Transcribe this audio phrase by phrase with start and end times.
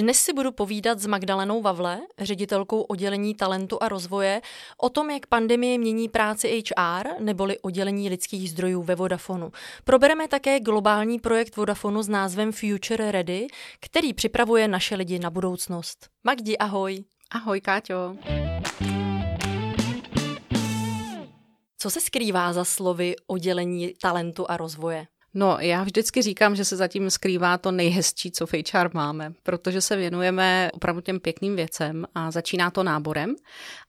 [0.00, 4.40] Dnes si budu povídat s Magdalenou Vavle, ředitelkou oddělení talentu a rozvoje,
[4.76, 9.52] o tom, jak pandemie mění práci HR, neboli oddělení lidských zdrojů ve Vodafonu.
[9.84, 13.46] Probereme také globální projekt Vodafonu s názvem Future Ready,
[13.80, 16.08] který připravuje naše lidi na budoucnost.
[16.24, 17.04] Magdi, ahoj.
[17.30, 18.16] Ahoj, Káťo.
[21.78, 25.06] Co se skrývá za slovy oddělení talentu a rozvoje?
[25.34, 29.80] No, já vždycky říkám, že se zatím skrývá to nejhezčí, co v HR máme, protože
[29.80, 33.34] se věnujeme opravdu těm pěkným věcem a začíná to náborem.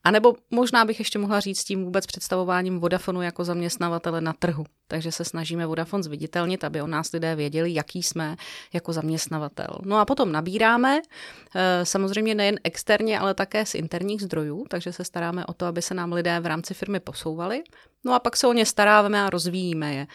[0.04, 4.64] A nebo možná bych ještě mohla říct tím vůbec představováním Vodafonu jako zaměstnavatele na trhu.
[4.92, 8.36] Takže se snažíme Vodafone zviditelnit, aby o nás lidé věděli, jaký jsme
[8.72, 9.78] jako zaměstnavatel.
[9.82, 11.00] No a potom nabíráme,
[11.54, 15.82] eh, samozřejmě nejen externě, ale také z interních zdrojů, takže se staráme o to, aby
[15.82, 17.62] se nám lidé v rámci firmy posouvali.
[18.04, 20.06] No a pak se o ně staráme a rozvíjíme je.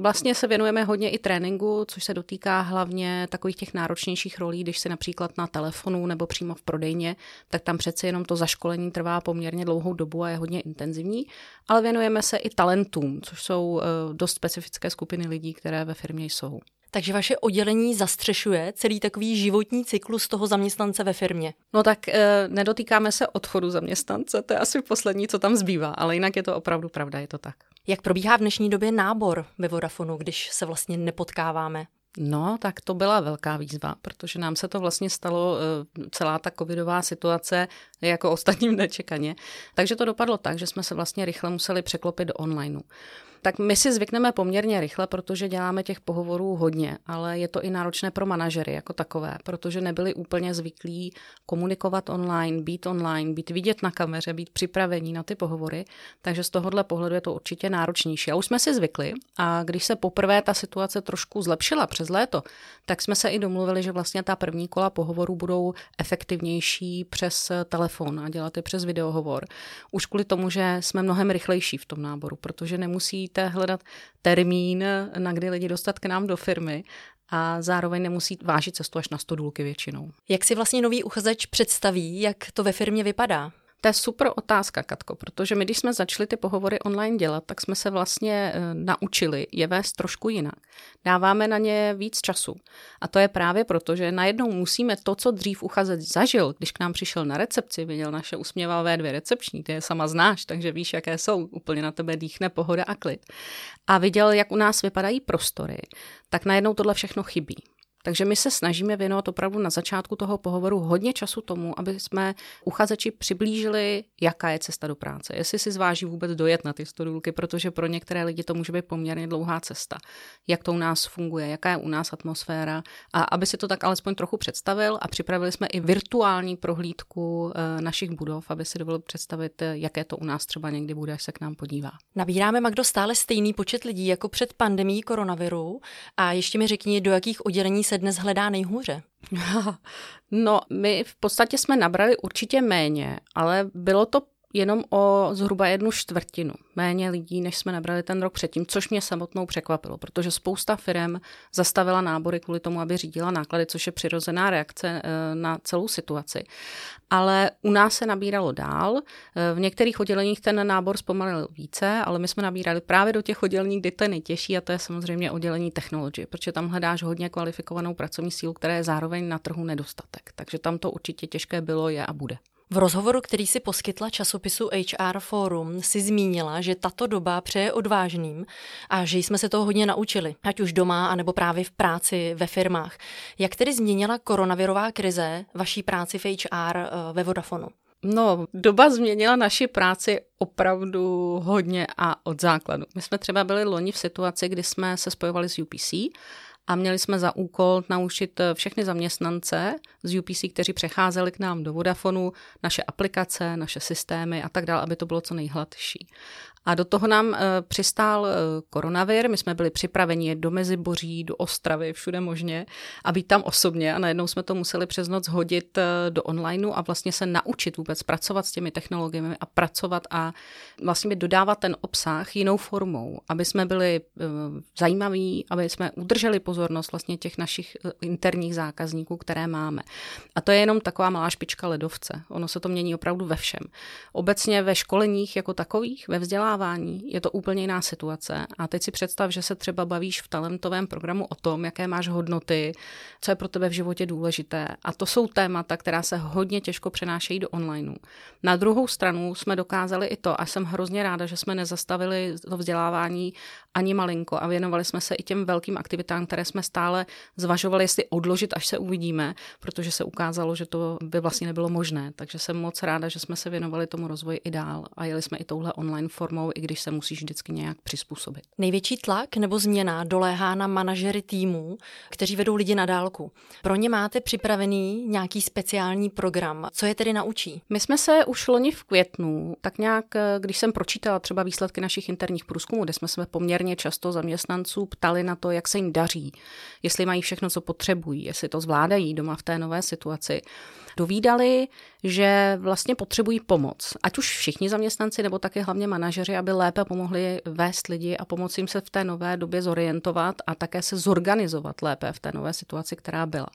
[0.00, 4.78] Vlastně se věnujeme hodně i tréninku, což se dotýká hlavně takových těch náročnějších rolí, když
[4.78, 7.16] se například na telefonu nebo přímo v prodejně,
[7.48, 11.26] tak tam přece jenom to zaškolení trvá poměrně dlouhou dobu a je hodně intenzivní.
[11.68, 16.24] Ale věnujeme se i talentům, což jsou eh, dost specifické skupiny lidí, které ve firmě
[16.24, 16.60] jsou.
[16.90, 21.54] Takže vaše oddělení zastřešuje celý takový životní cyklus toho zaměstnance ve firmě.
[21.72, 26.14] No tak e, nedotýkáme se odchodu zaměstnance, to je asi poslední, co tam zbývá, ale
[26.14, 27.54] jinak je to opravdu pravda, je to tak.
[27.86, 31.86] Jak probíhá v dnešní době nábor ve Vodafonu, když se vlastně nepotkáváme?
[32.18, 36.50] No, tak to byla velká výzva, protože nám se to vlastně stalo, eh, celá ta
[36.58, 37.68] covidová situace
[38.00, 39.36] jako ostatním nečekaně.
[39.74, 42.80] Takže to dopadlo tak, že jsme se vlastně rychle museli překlopit do onlineu
[43.42, 47.70] tak my si zvykneme poměrně rychle, protože děláme těch pohovorů hodně, ale je to i
[47.70, 51.12] náročné pro manažery jako takové, protože nebyli úplně zvyklí
[51.46, 55.84] komunikovat online, být online, být vidět na kameře, být připravení na ty pohovory,
[56.22, 58.30] takže z tohohle pohledu je to určitě náročnější.
[58.30, 62.42] A už jsme si zvykli a když se poprvé ta situace trošku zlepšila přes léto,
[62.86, 68.20] tak jsme se i domluvili, že vlastně ta první kola pohovorů budou efektivnější přes telefon
[68.20, 69.44] a dělat je přes videohovor.
[69.90, 73.84] Už kvůli tomu, že jsme mnohem rychlejší v tom náboru, protože nemusí nemusíte hledat
[74.22, 74.84] termín,
[75.18, 76.84] na kdy lidi dostat k nám do firmy
[77.30, 80.10] a zároveň nemusí vážit cestu až na 100 důlky většinou.
[80.28, 83.52] Jak si vlastně nový uchazeč představí, jak to ve firmě vypadá?
[83.80, 87.60] To je super otázka, Katko, protože my, když jsme začali ty pohovory online dělat, tak
[87.60, 90.54] jsme se vlastně e, naučili je vést trošku jinak.
[91.04, 92.56] Dáváme na ně víc času.
[93.00, 96.80] A to je právě proto, že najednou musíme to, co dřív uchazeč zažil, když k
[96.80, 100.92] nám přišel na recepci, viděl naše usměvavé dvě recepční, ty je sama znáš, takže víš,
[100.92, 103.26] jaké jsou, úplně na tebe dýchne pohoda a klid.
[103.86, 105.78] A viděl, jak u nás vypadají prostory,
[106.30, 107.56] tak najednou tohle všechno chybí.
[108.02, 112.34] Takže my se snažíme věnovat opravdu na začátku toho pohovoru hodně času tomu, aby jsme
[112.64, 115.36] uchazeči přiblížili, jaká je cesta do práce.
[115.36, 118.84] Jestli si zváží vůbec dojet na ty stodůlky, protože pro některé lidi to může být
[118.84, 119.98] poměrně dlouhá cesta.
[120.48, 122.82] Jak to u nás funguje, jaká je u nás atmosféra.
[123.12, 127.80] A aby si to tak alespoň trochu představil a připravili jsme i virtuální prohlídku eh,
[127.80, 131.22] našich budov, aby si dovolil představit, eh, jaké to u nás třeba někdy bude, až
[131.22, 131.90] se k nám podívá.
[132.16, 135.80] Nabíráme, Magdo, stále stejný počet lidí jako před pandemí koronaviru.
[136.16, 139.02] A ještě mi řekni, do jakých oddělení se dnes hledá nejhůře?
[140.30, 144.22] No, my v podstatě jsme nabrali určitě méně, ale bylo to
[144.54, 149.00] jenom o zhruba jednu čtvrtinu méně lidí, než jsme nabrali ten rok předtím, což mě
[149.00, 151.16] samotnou překvapilo, protože spousta firm
[151.54, 156.44] zastavila nábory kvůli tomu, aby řídila náklady, což je přirozená reakce eh, na celou situaci.
[157.10, 158.96] Ale u nás se nabíralo dál.
[158.98, 163.42] Eh, v některých odděleních ten nábor zpomalil více, ale my jsme nabírali právě do těch
[163.42, 167.28] oddělení, kdy to je nejtěžší, a to je samozřejmě oddělení technologie, protože tam hledáš hodně
[167.28, 170.32] kvalifikovanou pracovní sílu, která je zároveň na trhu nedostatek.
[170.34, 172.38] Takže tam to určitě těžké bylo, je a bude.
[172.70, 178.46] V rozhovoru, který si poskytla časopisu HR Forum, si zmínila, že tato doba přeje odvážným
[178.90, 182.46] a že jsme se toho hodně naučili, ať už doma, anebo právě v práci ve
[182.46, 182.98] firmách.
[183.38, 187.68] Jak tedy změnila koronavirová krize vaší práci v HR eh, ve Vodafonu?
[188.02, 192.84] No, doba změnila naši práci opravdu hodně a od základu.
[192.94, 195.94] My jsme třeba byli loni v situaci, kdy jsme se spojovali s UPC
[196.68, 201.62] a měli jsme za úkol naučit eh, všechny zaměstnance z UPC, kteří přecházeli k nám
[201.62, 202.32] do Vodafonu,
[202.62, 206.06] naše aplikace, naše systémy a tak dále, aby to bylo co nejhladší.
[206.68, 207.38] A do toho nám e,
[207.68, 208.30] přistál e,
[208.70, 212.66] koronavir, my jsme byli připraveni do Meziboří, do Ostravy, všude možně
[213.04, 216.72] a být tam osobně a najednou jsme to museli přes noc hodit e, do onlineu
[216.74, 220.32] a vlastně se naučit vůbec pracovat s těmi technologiemi a pracovat a
[220.82, 224.00] vlastně dodávat ten obsah jinou formou, aby jsme byli
[224.78, 229.82] zajímaví, aby jsme udrželi pozornost vlastně těch našich interních zákazníků, které máme.
[230.34, 232.22] A to je jenom taková malá špička ledovce.
[232.28, 233.60] Ono se to mění opravdu ve všem.
[234.12, 238.46] Obecně ve školeních jako takových, ve vzdělávání vzdělávání je to úplně jiná situace.
[238.58, 242.08] A teď si představ, že se třeba bavíš v talentovém programu o tom, jaké máš
[242.08, 242.72] hodnoty,
[243.20, 244.68] co je pro tebe v životě důležité.
[244.82, 247.94] A to jsou témata, která se hodně těžko přenášejí do onlineu.
[248.42, 252.56] Na druhou stranu jsme dokázali i to, a jsem hrozně ráda, že jsme nezastavili to
[252.56, 253.32] vzdělávání
[253.74, 257.06] ani malinko a věnovali jsme se i těm velkým aktivitám, které jsme stále
[257.36, 262.12] zvažovali, jestli odložit, až se uvidíme, protože se ukázalo, že to by vlastně nebylo možné.
[262.16, 265.38] Takže jsem moc ráda, že jsme se věnovali tomu rozvoji i dál a jeli jsme
[265.38, 268.44] i touhle online formou, i když se musíš vždycky nějak přizpůsobit.
[268.58, 271.78] Největší tlak nebo změna doléhá na manažery týmů,
[272.10, 273.32] kteří vedou lidi na dálku.
[273.62, 276.68] Pro ně máte připravený nějaký speciální program.
[276.72, 277.62] Co je tedy naučí?
[277.70, 280.04] My jsme se už loni v květnu, tak nějak,
[280.38, 284.86] když jsem pročítala třeba výsledky našich interních průzkumů, kde jsme se poměrně poměrně často zaměstnanců
[284.86, 286.32] ptali na to, jak se jim daří,
[286.82, 290.42] jestli mají všechno, co potřebují, jestli to zvládají doma v té nové situaci.
[290.96, 291.68] Dovídali,
[292.04, 293.96] že vlastně potřebují pomoc.
[294.02, 298.60] Ať už všichni zaměstnanci, nebo také hlavně manažeři, aby lépe pomohli vést lidi a pomoci
[298.60, 302.52] jim se v té nové době zorientovat a také se zorganizovat lépe v té nové
[302.52, 303.46] situaci, která byla.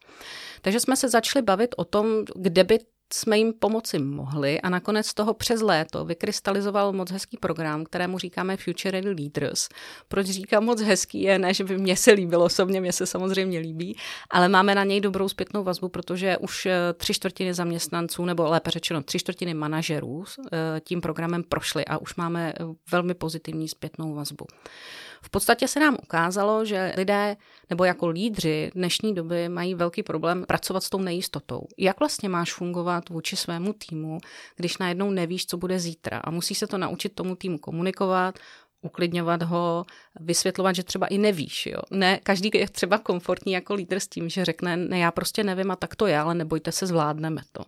[0.61, 2.79] Takže jsme se začali bavit o tom, kde by
[3.13, 8.57] jsme jim pomoci mohli a nakonec toho přes léto vykrystalizoval moc hezký program, kterému říkáme
[8.57, 9.69] Future Ready Leaders.
[10.07, 13.59] Proč říkám moc hezký je, ne, že by mně se líbilo osobně, mně se samozřejmě
[13.59, 13.97] líbí,
[14.29, 18.71] ale máme na něj dobrou zpětnou vazbu, protože už eh, tři čtvrtiny zaměstnanců, nebo lépe
[18.71, 24.13] řečeno tři čtvrtiny manažerů eh, tím programem prošly a už máme eh, velmi pozitivní zpětnou
[24.13, 24.45] vazbu.
[25.25, 27.37] V podstatě se nám ukázalo, že lidé
[27.69, 31.61] nebo jako lídři dnešní doby mají velký problém pracovat s tou nejistotou.
[31.77, 34.17] Jak vlastně máš fungovat vůči svému týmu,
[34.55, 38.39] když najednou nevíš, co bude zítra a musí se to naučit tomu týmu komunikovat,
[38.81, 39.85] uklidňovat ho,
[40.19, 41.65] vysvětlovat, že třeba i nevíš.
[41.65, 41.79] Jo.
[41.91, 45.71] Ne, každý je třeba komfortní jako lídr s tím, že řekne, ne, já prostě nevím
[45.71, 47.63] a tak to je, ale nebojte se, zvládneme to.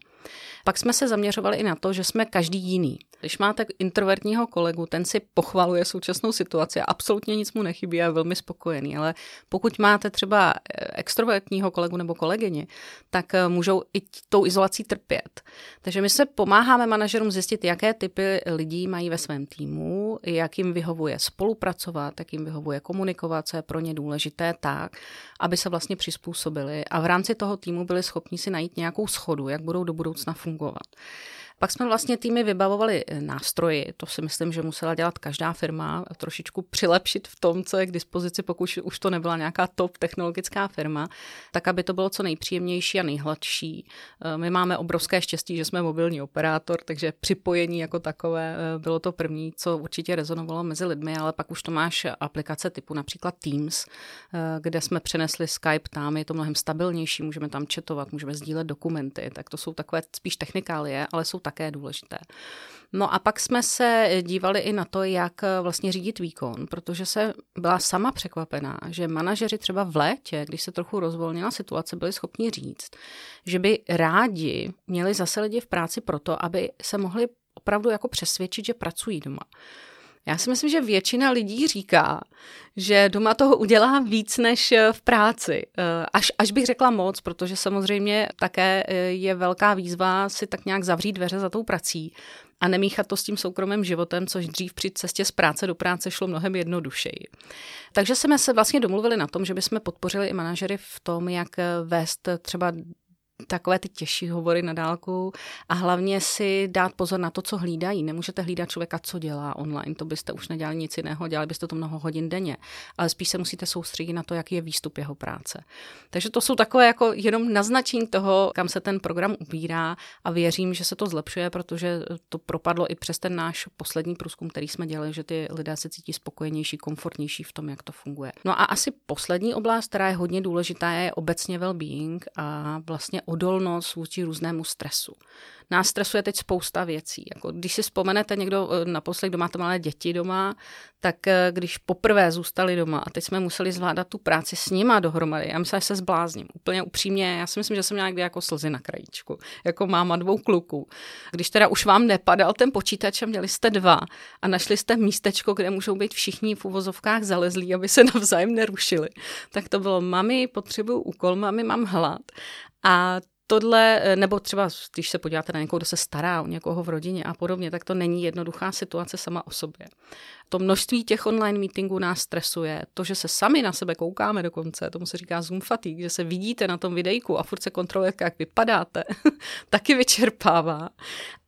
[0.63, 2.99] Pak jsme se zaměřovali i na to, že jsme každý jiný.
[3.19, 8.05] Když máte introvertního kolegu, ten si pochvaluje současnou situaci a absolutně nic mu nechybí a
[8.05, 8.97] je velmi spokojený.
[8.97, 9.13] Ale
[9.49, 12.67] pokud máte třeba eh, extrovertního kolegu nebo kolegyni,
[13.09, 15.41] tak eh, můžou i tou izolací trpět.
[15.81, 20.73] Takže my se pomáháme manažerům zjistit, jaké typy lidí mají ve svém týmu, jak jim
[20.73, 24.91] vyhovuje spolupracovat, jak jim vyhovuje komunikovat, co je pro ně důležité tak,
[25.39, 29.49] aby se vlastně přizpůsobili a v rámci toho týmu byli schopni si najít nějakou schodu,
[29.49, 30.87] jak budou do budoucna fungovat.
[31.59, 36.05] Pak jsme vlastně týmy vybavovali eh, nástroji, to si myslím, že musela dělat každá firma,
[36.17, 40.67] trošičku přilepšit v tom, co je k dispozici, pokud už to nebyla nějaká top technologická
[40.67, 41.07] firma,
[41.51, 43.87] tak aby to bylo co nejpříjemnější a nejhladší.
[44.21, 48.99] Eh, my máme obrovské štěstí, že jsme mobilní operátor, takže připojení jako takové eh, bylo
[48.99, 53.35] to první, co určitě rezonovalo mezi lidmi, ale pak už to máš aplikace typu například
[53.39, 53.85] Teams,
[54.59, 59.29] kde jsme přenesli Skype tam, je to mnohem stabilnější, můžeme tam četovat, můžeme sdílet dokumenty,
[59.33, 62.17] tak to jsou takové spíš technikálie, ale jsou také důležité.
[62.93, 67.33] No a pak jsme se dívali i na to, jak vlastně řídit výkon, protože se
[67.59, 72.49] byla sama překvapená, že manažeři třeba v létě, když se trochu rozvolnila situace, byli schopni
[72.49, 72.89] říct,
[73.45, 78.65] že by rádi měli zase lidi v práci proto, aby se mohli opravdu jako přesvědčit,
[78.65, 79.43] že pracují doma.
[80.27, 82.21] Já si myslím, že většina lidí říká,
[82.77, 85.65] že doma toho udělá víc než eh, v práci.
[85.77, 90.65] Eh, až, až bych řekla moc, protože samozřejmě také eh, je velká výzva si tak
[90.65, 92.13] nějak zavřít dveře za tou prací
[92.59, 96.11] a nemíchat to s tím soukromým životem, což dřív při cestě z práce do práce
[96.11, 97.27] šlo mnohem jednodušeji.
[97.93, 101.47] Takže jsme se vlastně domluvili na tom, že bychom podpořili i manažery v tom, jak
[101.83, 102.71] vést třeba
[103.47, 105.31] takové ty těžší hovory na dálku
[105.69, 108.03] a hlavně si dát pozor na to, co hlídají.
[108.03, 111.75] Nemůžete hlídat člověka, co dělá online, to byste už nedělali nic jiného, dělali byste to
[111.75, 112.57] mnoho hodin denně,
[112.97, 115.63] ale spíš se musíte soustředit na to, jaký je výstup jeho práce.
[116.09, 120.73] Takže to jsou takové jako jenom naznačení toho, kam se ten program ubírá a věřím,
[120.73, 121.99] že se to zlepšuje, protože
[122.29, 125.89] to propadlo i přes ten náš poslední průzkum, který jsme dělali, že ty lidé se
[125.89, 128.31] cítí spokojenější, komfortnější v tom, jak to funguje.
[128.45, 133.95] No a asi poslední oblast, která je hodně důležitá, je obecně well-being a vlastně odolnost
[133.95, 135.13] vůči různému stresu.
[135.71, 137.23] Nás stresuje teď spousta věcí.
[137.35, 140.55] Jako když si vzpomenete někdo eh, naposled, kdo máte malé děti doma,
[140.99, 144.99] tak eh, když poprvé zůstali doma a teď jsme museli zvládat tu práci s nima
[144.99, 146.47] dohromady, já myslím, že se zblázním.
[146.53, 150.15] Úplně upřímně, já si myslím, že jsem měla někdy jako slzy na krajíčku, jako máma
[150.15, 150.87] dvou kluků.
[151.31, 153.99] Když teda už vám nepadal ten počítač a měli jste dva
[154.41, 159.09] a našli jste místečko, kde můžou být všichni v uvozovkách zalezlí, aby se navzájem nerušili,
[159.49, 162.21] tak to bylo mami, potřebuju úkol, mami, mám hlad.
[162.85, 166.83] A tohle, eh, nebo třeba když se podíváte na někoho, kdo se stará o někoho
[166.83, 169.87] v rodině a podobně, tak to není jednoduchá situace sama o sobě.
[170.49, 172.83] To množství těch online meetingů nás stresuje.
[172.93, 176.23] To, že se sami na sebe koukáme dokonce, tomu se říká Zoom fatigue, že se
[176.23, 179.03] vidíte na tom videjku a furt se kontrolujete, jak vypadáte,
[179.69, 180.89] taky vyčerpává.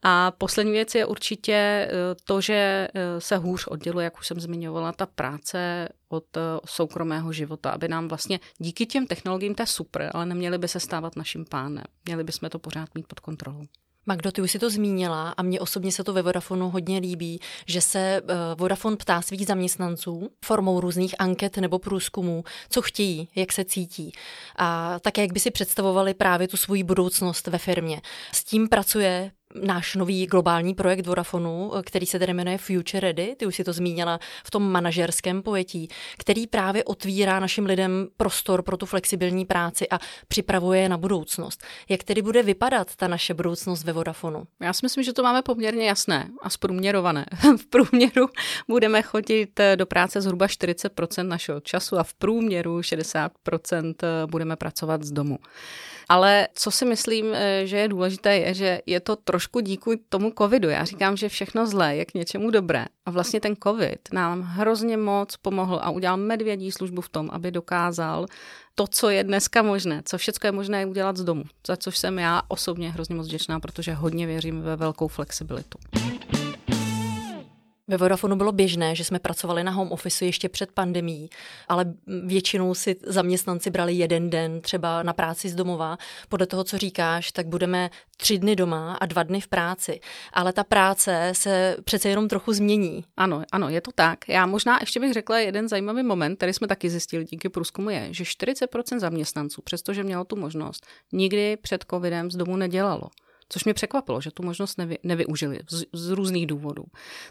[0.04, 1.90] A poslední věc je určitě eh,
[2.24, 7.34] to, že eh, se hůř odděluje, jak už jsem zmiňovala, ta práce od eh, soukromého
[7.34, 11.16] života, aby nám vlastně díky těm technologiím to je super, ale neměli by se stávat
[11.16, 11.84] naším pánem.
[12.06, 13.66] Měli bychom to pořád mít pod kontrolou.
[14.10, 17.40] Magdo, ty už si to zmínila a mně osobně se to ve Vodafonu hodně líbí,
[17.66, 23.52] že se uh, Vodafone ptá svých zaměstnanců formou různých anket nebo průzkumů, co chtějí, jak
[23.52, 24.12] se cítí
[24.56, 28.02] a také jak by si představovali právě tu svoji budoucnost ve firmě.
[28.34, 29.32] S tím pracuje
[29.64, 33.74] náš nový globální projekt Vodafonu, který se tedy jmenuje Future Ready, ty už si to
[33.74, 35.88] zmínila v tom manažerském pojetí,
[36.18, 41.64] který právě otvírá našim lidem prostor pro tu flexibilní práci a připravuje je na budoucnost.
[41.90, 44.44] Jak tedy bude vypadat ta naše budoucnost ve Vodafonu?
[44.60, 47.26] Já si myslím, že to máme poměrně jasné a zprůměrované.
[47.58, 48.28] v průměru
[48.68, 53.96] budeme chodit do práce zhruba 40% našeho času a v průměru 60%
[54.26, 55.40] budeme pracovat z domu.
[56.10, 60.32] Ale co si myslím, eh, že je důležité, je, že je to trošku díky tomu
[60.38, 60.70] covidu.
[60.70, 62.86] Já říkám, že všechno zlé je k něčemu dobré.
[63.06, 67.52] A vlastně ten covid nám hrozně moc pomohl a udělal medvědí službu v tom, aby
[67.52, 68.26] dokázal
[68.76, 72.20] to, co je dneska možné, co všechno je možné udělat z domu, za což jsem
[72.20, 75.78] já osobně hrozně moc vděčná, protože hodně věřím ve velkou flexibilitu.
[77.90, 81.30] Ve Vodafonu bylo běžné, že jsme pracovali na home office ještě před pandemí,
[81.68, 81.94] ale
[82.26, 85.98] většinou si zaměstnanci brali jeden den třeba na práci z domova.
[86.30, 90.00] Podle toho, co říkáš, tak budeme tři dny doma a dva dny v práci.
[90.34, 93.06] Ale ta práce se přece jenom trochu změní.
[93.18, 94.30] Ano, ano, je to tak.
[94.30, 98.08] Já možná ještě bych řekla jeden zajímavý moment, který jsme taky zjistili díky průzkumu, je,
[98.12, 103.10] že 40% zaměstnanců, přestože mělo tu možnost, nikdy před covidem z domu nedělalo
[103.50, 106.84] což mě překvapilo, že tu možnost nevy, nevyužili z, z různých důvodů.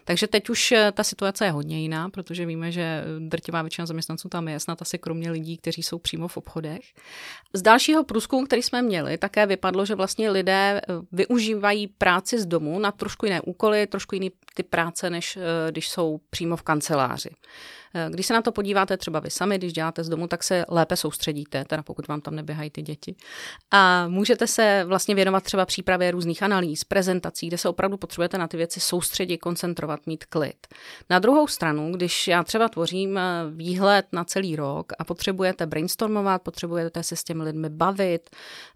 [0.05, 4.29] Takže teď už eh, ta situace je hodně jiná, protože víme, že drtivá většina zaměstnanců
[4.29, 6.81] tam je, snad asi kromě lidí, kteří jsou přímo v obchodech.
[7.53, 12.47] Z dalšího průzkumu, který jsme měli, také vypadlo, že vlastně lidé eh, využívají práci z
[12.47, 16.63] domu na trošku jiné úkoly, trošku jiný typ práce, než eh, když jsou přímo v
[16.63, 17.31] kanceláři.
[17.97, 20.65] Eh, když se na to podíváte třeba vy sami, když děláte z domu, tak se
[20.69, 23.15] lépe soustředíte, teda pokud vám tam neběhají ty děti.
[23.71, 28.49] A můžete se vlastně věnovat třeba přípravě různých analýz, prezentací, kde se opravdu potřebujete na
[28.49, 30.67] ty věci soustředit, koncentrovat, mít klid.
[31.11, 36.43] Na druhou stranu, když já třeba tvořím eh, výhled na celý rok a potřebujete brainstormovat,
[36.43, 38.31] potřebujete se s těmi lidmi bavit,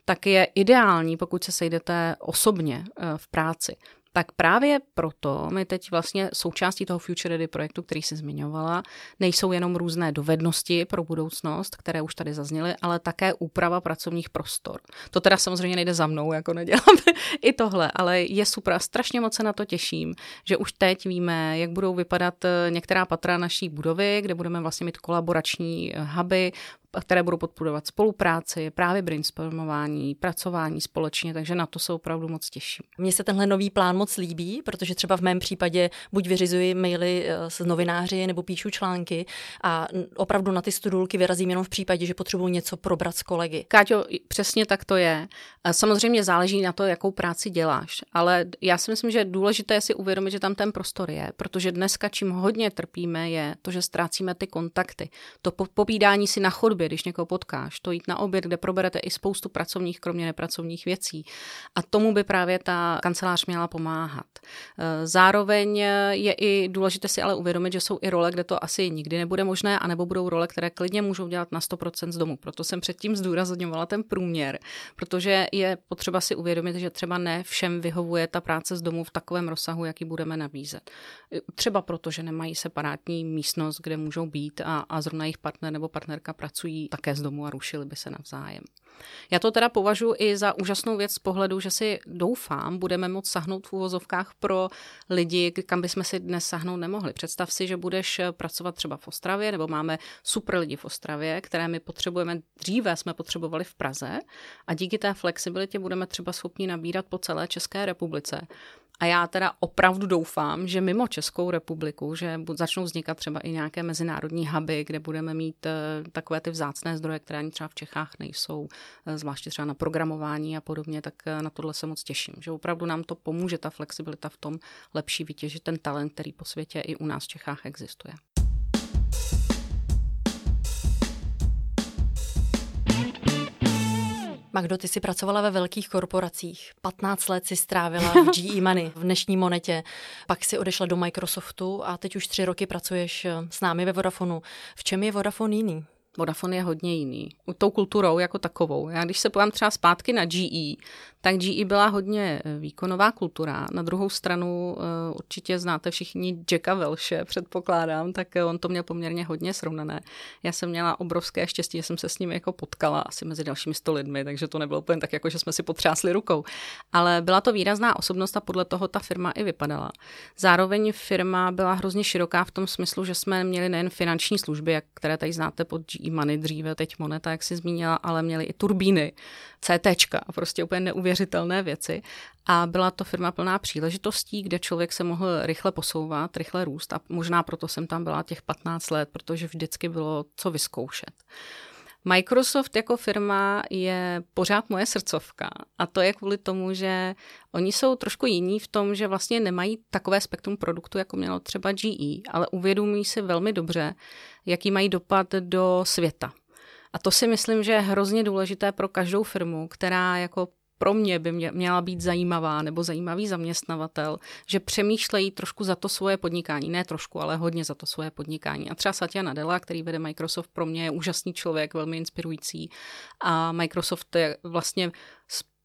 [0.05, 2.85] tak je ideální, pokud se sejdete osobně
[3.17, 3.77] v práci
[4.13, 8.83] tak právě proto my teď vlastně součástí toho Future Ready projektu, který si zmiňovala,
[9.21, 14.81] nejsou jenom různé dovednosti pro budoucnost, které už tady zazněly, ale také úprava pracovních prostor.
[15.11, 16.97] To teda samozřejmě nejde za mnou, jako nedělám
[17.43, 20.15] i tohle, ale je super strašně moc se na to těším,
[20.45, 24.85] že už teď víme, jak budou vypadat eh, některá patra naší budovy, kde budeme vlastně
[24.85, 26.53] mít kolaborační eh, huby,
[27.01, 32.85] které budou podporovat spolupráci, právě brainstormování, pracování společně, takže na to se opravdu moc těším.
[32.99, 37.25] Mně se tenhle nový plán moc líbí, protože třeba v mém případě buď vyřizuji maily
[37.27, 39.27] eh, s novináři nebo píšu články
[39.63, 43.65] a opravdu na ty studulky vyrazím jenom v případě, že potřebuji něco probrat s kolegy.
[43.69, 45.29] Káťo, přesně tak to je.
[45.73, 49.95] Samozřejmě záleží na to, jakou práci děláš, ale já si myslím, že důležité je si
[49.95, 54.35] uvědomit, že tam ten prostor je, protože dneska čím hodně trpíme je to, že ztrácíme
[54.35, 55.11] ty kontakty.
[55.43, 59.11] To popídání si na chodbě, když někoho potkáš, to jít na oběd, kde proberete i
[59.11, 61.25] spoustu pracovních, kromě nepracovních věcí.
[61.75, 64.27] A tomu by právě ta kancelář měla pomáhat.
[64.79, 65.77] Eh, zároveň
[66.11, 69.45] je i důležité si ale uvědomit, že jsou i role, kde to asi nikdy nebude
[69.45, 72.37] možné, anebo budou role, které klidně můžou dělat na 100% z domu.
[72.37, 74.59] Proto jsem předtím zdůrazňovala ten průměr,
[74.97, 79.11] protože je potřeba si uvědomit, že třeba ne všem vyhovuje ta práce z domu v
[79.11, 80.91] takovém rozsahu, jaký budeme nabízet.
[81.55, 85.89] Třeba proto, že nemají separátní místnost, kde můžou být a, a zrovna jejich partner nebo
[85.89, 88.63] partnerka pracují pracují také z domu a rušili by se navzájem.
[89.31, 93.31] Já to teda považuji i za úžasnou věc z pohledu, že si doufám, budeme moct
[93.31, 94.69] sahnout v úvozovkách pro
[95.11, 97.13] lidi, kam bychom si dnes sahnout nemohli.
[97.13, 101.69] Představ si, že budeš pracovat třeba v Ostravě, nebo máme super lidi v Ostravě, které
[101.69, 104.19] my potřebujeme, dříve jsme potřebovali v Praze
[104.67, 108.47] a díky té flexibilitě budeme třeba schopni nabírat po celé České republice.
[109.01, 113.83] A já teda opravdu doufám, že mimo Českou republiku, že začnou vznikat třeba i nějaké
[113.83, 115.73] mezinárodní huby, kde budeme mít eh,
[116.13, 118.69] takové ty vzácné zdroje, které ani třeba v Čechách nejsou,
[119.07, 122.35] eh, zvláště třeba na programování a podobně, tak eh, na tohle se moc těším.
[122.41, 124.59] Že opravdu nám to pomůže, ta flexibilita v tom
[124.95, 128.15] lepší vytěžit ten talent, který po světě i u nás v Čechách existuje.
[134.53, 136.73] Magdo, ty jsi pracovala ve velkých korporacích.
[136.81, 139.83] 15 let si strávila v GE Money, v dnešní monetě.
[140.27, 143.93] Pak si odešla do Microsoftu a teď už tři roky pracuješ eh, s námi ve
[143.93, 144.43] Vodafonu.
[144.77, 145.85] V čem je Vodafone jiný?
[146.19, 147.29] Vodafone je hodně jiný.
[147.59, 148.89] Tou kulturou jako takovou.
[148.89, 150.75] Já když se povám třeba zpátky na GE,
[151.21, 153.67] tak GE byla hodně eh, výkonová kultura.
[153.73, 158.83] Na druhou stranu eh, určitě znáte všichni Jacka Welche, předpokládám, tak eh, on to měl
[158.83, 160.01] poměrně hodně srovnané.
[160.43, 163.75] Já jsem měla obrovské štěstí, že jsem se s ním jako potkala asi mezi dalšími
[163.75, 166.45] sto lidmi, takže to nebylo úplně tak, jako že jsme si potřásli rukou.
[166.93, 169.93] Ale byla to výrazná osobnost a podle toho ta firma i vypadala.
[170.39, 175.17] Zároveň firma byla hrozně široká v tom smyslu, že jsme měli nejen finanční služby, které
[175.17, 179.13] tady znáte pod GE Money dříve, teď Moneta, jak si zmínila, ale měli i turbíny,
[179.61, 179.87] CT,
[180.35, 182.03] prostě úplně neuvěřitelné věci.
[182.47, 187.01] A byla to firma plná příležitostí, kde člověk se mohl rychle posouvat, rychle růst a
[187.09, 191.13] možná proto jsem tam byla těch 15 let, protože vždycky bylo co vyzkoušet.
[192.05, 197.15] Microsoft jako firma je pořád moje srdcovka a to je kvůli tomu, že
[197.53, 201.73] oni jsou trošku jiní v tom, že vlastně nemají takové spektrum produktu, jako mělo třeba
[201.73, 203.95] GE, ale uvědomují si velmi dobře,
[204.47, 206.33] jaký mají dopad do světa.
[206.93, 210.49] A to si myslím, že je hrozně důležité pro každou firmu, která jako
[210.81, 215.89] pro mě by mě, měla být zajímavá nebo zajímavý zaměstnavatel, že přemýšlejí trošku za to
[215.89, 216.69] svoje podnikání.
[216.69, 218.71] Ne trošku, ale hodně za to svoje podnikání.
[218.71, 222.71] A třeba Satya Nadella, který vede Microsoft, pro mě je úžasný člověk, velmi inspirující.
[223.21, 224.93] A Microsoft je vlastně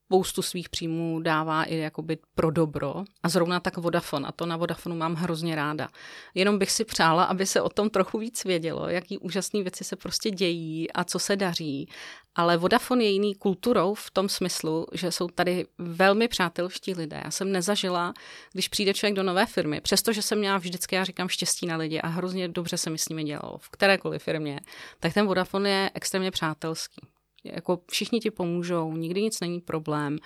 [0.06, 4.58] spoustu svých příjmů dává i jakoby pro dobro a zrovna tak Vodafone a to na
[4.58, 5.88] Vodafonu mám hrozně ráda.
[6.34, 9.96] Jenom bych si přála, aby se o tom trochu víc vědělo, jaký úžasné věci se
[9.96, 11.90] prostě dějí a co se daří.
[12.36, 17.22] Ale Vodafone je jiný kulturou v tom smyslu, že jsou tady velmi přátelští lidé.
[17.26, 18.14] Já jsem nezažila,
[18.54, 22.00] když přijde člověk do nové firmy, přestože jsem měla vždycky, já říkám, štěstí na lidi
[22.00, 24.60] a hrozně dobře se mi s nimi dělalo v kterékoliv firmě,
[25.00, 27.15] tak ten Vodafone je extrémně přátelský.
[27.46, 30.18] Jako všichni ti pomůžou, nikdy nic není problém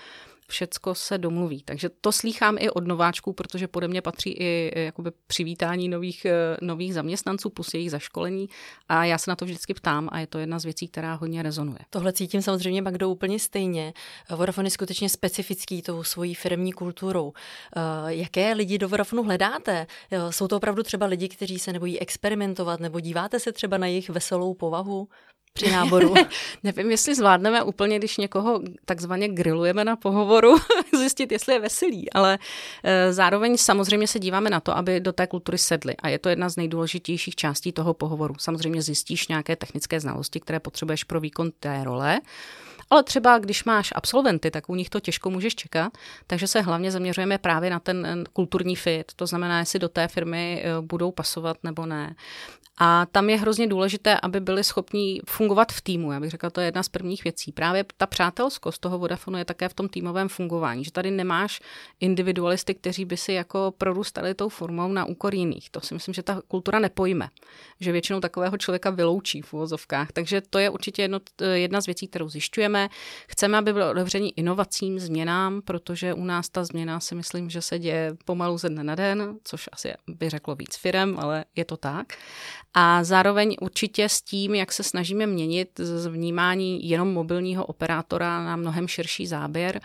[0.49, 1.63] všecko se domluví.
[1.63, 6.57] Takže to slýchám i od nováčků, protože pode mě patří i jakoby přivítání nových, eh,
[6.61, 8.49] nových zaměstnanců plus jejich zaškolení
[8.89, 11.43] a já se na to vždycky ptám a je to jedna z věcí, která hodně
[11.43, 11.79] rezonuje.
[11.89, 13.93] Tohle cítím samozřejmě Magdo úplně stejně.
[14.29, 17.33] Vodafone je skutečně specifický tou svojí firmní kulturou.
[17.75, 19.87] Eh, jaké lidi do Vodafonu hledáte?
[20.11, 23.87] Eh, jsou to opravdu třeba lidi, kteří se nebojí experimentovat nebo díváte se třeba na
[23.87, 25.07] jejich veselou povahu?
[25.53, 26.13] Při náboru.
[26.63, 30.55] Nevím, jestli zvládneme úplně, když někoho takzvaně grillujeme na pohovoru,
[30.97, 32.39] zjistit, jestli je veselý, ale
[32.83, 35.95] e, zároveň samozřejmě se díváme na to, aby do té kultury sedli.
[35.97, 38.35] A je to jedna z nejdůležitějších částí toho pohovoru.
[38.39, 42.19] Samozřejmě zjistíš nějaké technické znalosti, které potřebuješ pro výkon té role.
[42.89, 46.91] Ale třeba když máš absolventy, tak u nich to těžko můžeš čekat, takže se hlavně
[46.91, 51.57] zaměřujeme právě na ten kulturní fit, to znamená, jestli do té firmy e, budou pasovat
[51.63, 52.15] nebo ne.
[52.81, 56.11] A tam je hrozně důležité, aby byli schopni fungovat v týmu.
[56.11, 57.51] Já bych řekla, to je jedna z prvních věcí.
[57.51, 61.59] Právě ta přátelskost toho Vodafonu je také v tom týmovém fungování, že tady nemáš
[61.99, 65.69] individualisty, kteří by si jako prorůstali tou formou na úkor jiných.
[65.69, 67.29] To si myslím, že ta kultura nepojme,
[67.79, 70.11] že většinou takového člověka vyloučí v uvozovkách.
[70.11, 71.19] Takže to je určitě jedno,
[71.53, 72.89] jedna z věcí, kterou zjišťujeme.
[73.27, 77.79] Chceme, aby bylo otevření inovacím, změnám, protože u nás ta změna si myslím, že se
[77.79, 81.77] děje pomalu ze dne na den, což asi by řeklo víc firem, ale je to
[81.77, 82.13] tak.
[82.73, 88.55] A zároveň určitě s tím, jak se snažíme měnit z vnímání jenom mobilního operátora na
[88.55, 89.81] mnohem širší záběr,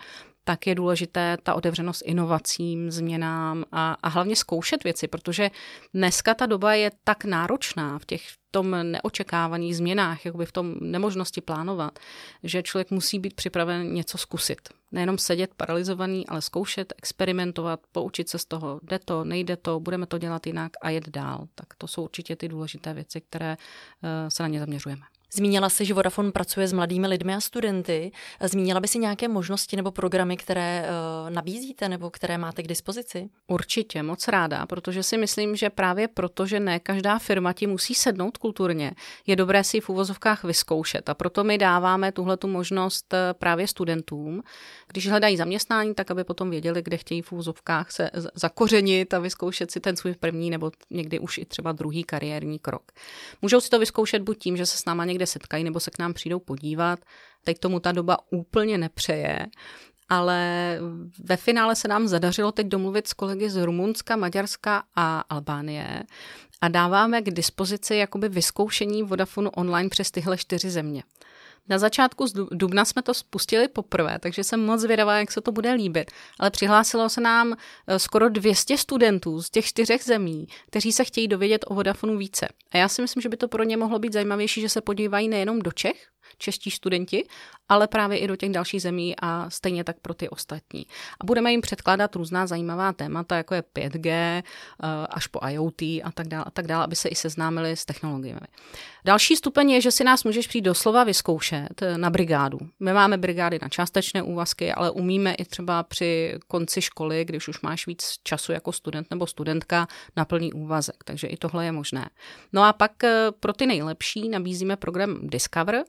[0.47, 5.51] tak je důležité ta otevřenost inovacím, změnám a, a hlavně zkoušet věci, protože
[5.93, 11.41] dneska ta doba je tak náročná v těch tom neočekávaných změnách, jakoby v tom nemožnosti
[11.41, 11.99] plánovat,
[12.43, 14.69] že člověk musí být připraven něco zkusit.
[14.91, 20.05] Nejenom sedět paralizovaný, ale zkoušet, experimentovat, poučit se z toho, jde to, nejde to, budeme
[20.05, 21.47] to dělat jinak a jet dál.
[21.55, 23.57] Tak to jsou určitě ty důležité věci, které
[24.03, 25.14] eh, se na ně zaměřujeme.
[25.33, 28.11] Zmínila si, že Vodafone pracuje s mladými lidmi a studenty.
[28.41, 33.29] Zmínila by si nějaké možnosti nebo programy, které uh, nabízíte nebo které máte k dispozici?
[33.47, 37.95] Určitě, moc ráda, protože si myslím, že právě proto, že ne každá firma ti musí
[37.95, 38.91] sednout kulturně,
[39.27, 41.09] je dobré si v úvozovkách vyzkoušet.
[41.09, 44.43] A proto my dáváme tuhle tu možnost eh, právě studentům,
[44.87, 49.71] když hledají zaměstnání, tak aby potom věděli, kde chtějí v úvozovkách se zakořenit a vyzkoušet
[49.71, 52.91] si ten svůj první nebo někdy už i třeba druhý kariérní krok.
[53.41, 55.99] Můžou si to vyzkoušet buď tím, že se s náma někde setkají nebo se k
[55.99, 56.99] nám přijdou podívat.
[57.43, 59.47] Teď tomu ta doba úplně nepřeje,
[60.09, 60.39] ale
[61.23, 66.03] ve finále se nám zadařilo teď domluvit s kolegy z Rumunska, Maďarska a Albánie
[66.61, 71.03] a dáváme k dispozici jakoby vyzkoušení Vodafonu online přes tyhle čtyři země.
[71.69, 75.51] Na začátku z dubna jsme to spustili poprvé, takže jsem moc zvědavá, jak se to
[75.51, 76.11] bude líbit.
[76.39, 77.53] Ale přihlásilo se nám
[77.87, 82.47] eh, skoro 200 studentů z těch čtyřech zemí, kteří se chtějí dovědět o Vodafonu více.
[82.71, 85.27] A já si myslím, že by to pro ně mohlo být zajímavější, že se podívají
[85.27, 87.27] nejenom do Čech, čeští studenti,
[87.69, 90.85] ale právě i do těch dalších zemí a stejně tak pro ty ostatní.
[91.19, 94.43] A budeme jim předkládat různá zajímavá témata, jako je 5G, eh,
[95.09, 98.47] až po IoT a tak dále, a tak dále, aby se i seznámili s technologiemi.
[99.05, 102.59] Další stupeň je, že si nás můžeš přijít doslova vyzkoušet na brigádu.
[102.79, 107.61] My máme brigády na částečné úvazky, ale umíme i třeba při konci školy, když už
[107.61, 111.03] máš víc času jako student nebo studentka, na plný úvazek.
[111.03, 112.09] Takže i tohle je možné.
[112.53, 115.83] No a pak eh, pro ty nejlepší nabízíme program Discover,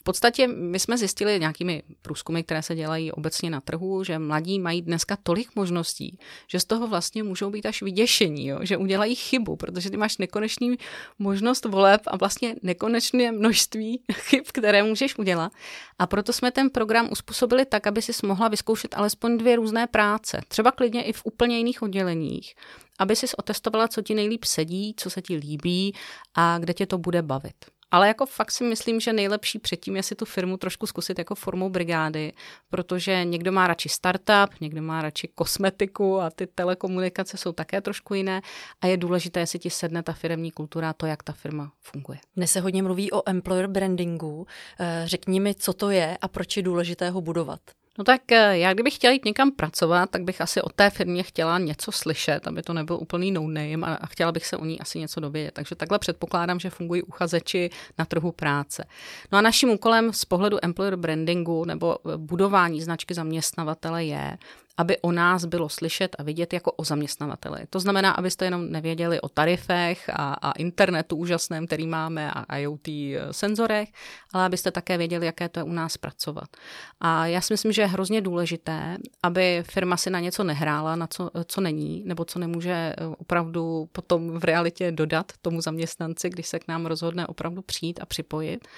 [0.00, 4.58] v podstatě my jsme zjistili nějakými průzkumy, které se dělají obecně na trhu, že mladí
[4.60, 8.58] mají dneska tolik možností, že z toho vlastně můžou být až vyděšení, jo?
[8.62, 10.76] že udělají chybu, protože ty máš nekonečný
[11.18, 15.52] možnost voleb a vlastně nekonečné množství chyb, které můžeš udělat.
[15.98, 20.40] A proto jsme ten program uspůsobili tak, aby si mohla vyzkoušet alespoň dvě různé práce,
[20.48, 22.54] třeba klidně i v úplně jiných odděleních,
[22.98, 25.94] aby si otestovala, co ti nejlíp sedí, co se ti líbí
[26.34, 27.77] a kde tě to bude bavit.
[27.90, 31.34] Ale jako fakt si myslím, že nejlepší předtím je si tu firmu trošku zkusit jako
[31.34, 32.32] formou brigády,
[32.68, 38.14] protože někdo má radši startup, někdo má radši kosmetiku a ty telekomunikace jsou také trošku
[38.14, 38.40] jiné
[38.80, 42.18] a je důležité, jestli ti sedne ta firmní kultura, to, jak ta firma funguje.
[42.36, 44.46] Dnes se hodně mluví o employer brandingu.
[44.80, 47.60] Eh, řekni mi, co to je a proč je důležité ho budovat.
[47.98, 51.22] No tak eh, já kdybych chtěla jít někam pracovat, tak bych asi o té firmě
[51.22, 54.98] chtěla něco slyšet, aby to nebyl úplný no-name a chtěla bych se o ní asi
[54.98, 55.54] něco dovědět.
[55.54, 58.84] Takže takhle předpokládám, že fungují uchazeči na trhu práce.
[59.32, 64.38] No a naším úkolem z pohledu employer brandingu nebo eh, budování značky zaměstnavatele je,
[64.78, 67.60] aby o nás bylo slyšet a vidět jako o zaměstnavateli.
[67.70, 72.88] To znamená, abyste jenom nevěděli o tarifech a, a internetu úžasném, který máme a IoT
[72.88, 73.88] eh, senzorech,
[74.32, 76.48] ale abyste také věděli, jaké to je u nás pracovat.
[77.00, 81.06] A já si myslím, že je hrozně důležité, aby firma si na něco nehrála, na
[81.06, 86.46] co, co není, nebo co nemůže eh, opravdu potom v realitě dodat tomu zaměstnanci, když
[86.46, 88.68] se k nám rozhodne opravdu přijít a připojit.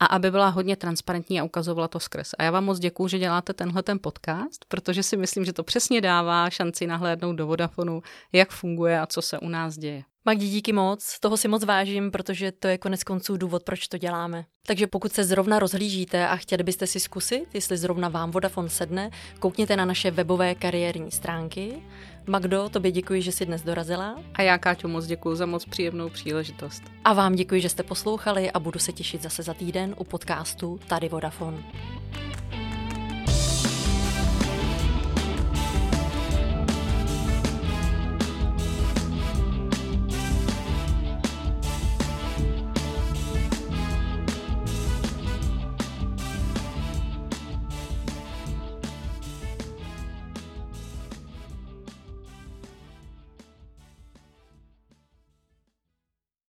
[0.00, 2.34] A aby byla hodně transparentní a ukazovala to skres.
[2.38, 5.62] A já vám moc děkuju, že děláte tenhle ten podcast, protože si myslím, že to
[5.62, 10.02] přesně dává šanci nahlédnout do Vodafonu, jak funguje a co se u nás děje.
[10.24, 13.98] Magdi, díky moc, toho si moc vážím, protože to je konec konců důvod, proč to
[13.98, 14.44] děláme.
[14.66, 19.10] Takže pokud se zrovna rozhlížíte a chtěli byste si zkusit, jestli zrovna vám Vodafone sedne,
[19.38, 21.82] koukněte na naše webové kariérní stránky.
[22.26, 24.16] Magdo, tobě děkuji, že jsi dnes dorazila.
[24.34, 26.82] A já, Káťo, moc děkuji za moc příjemnou příležitost.
[27.04, 30.80] A vám děkuji, že jste poslouchali a budu se těšit zase za týden u podcastu
[30.88, 31.64] Tady Vodafone.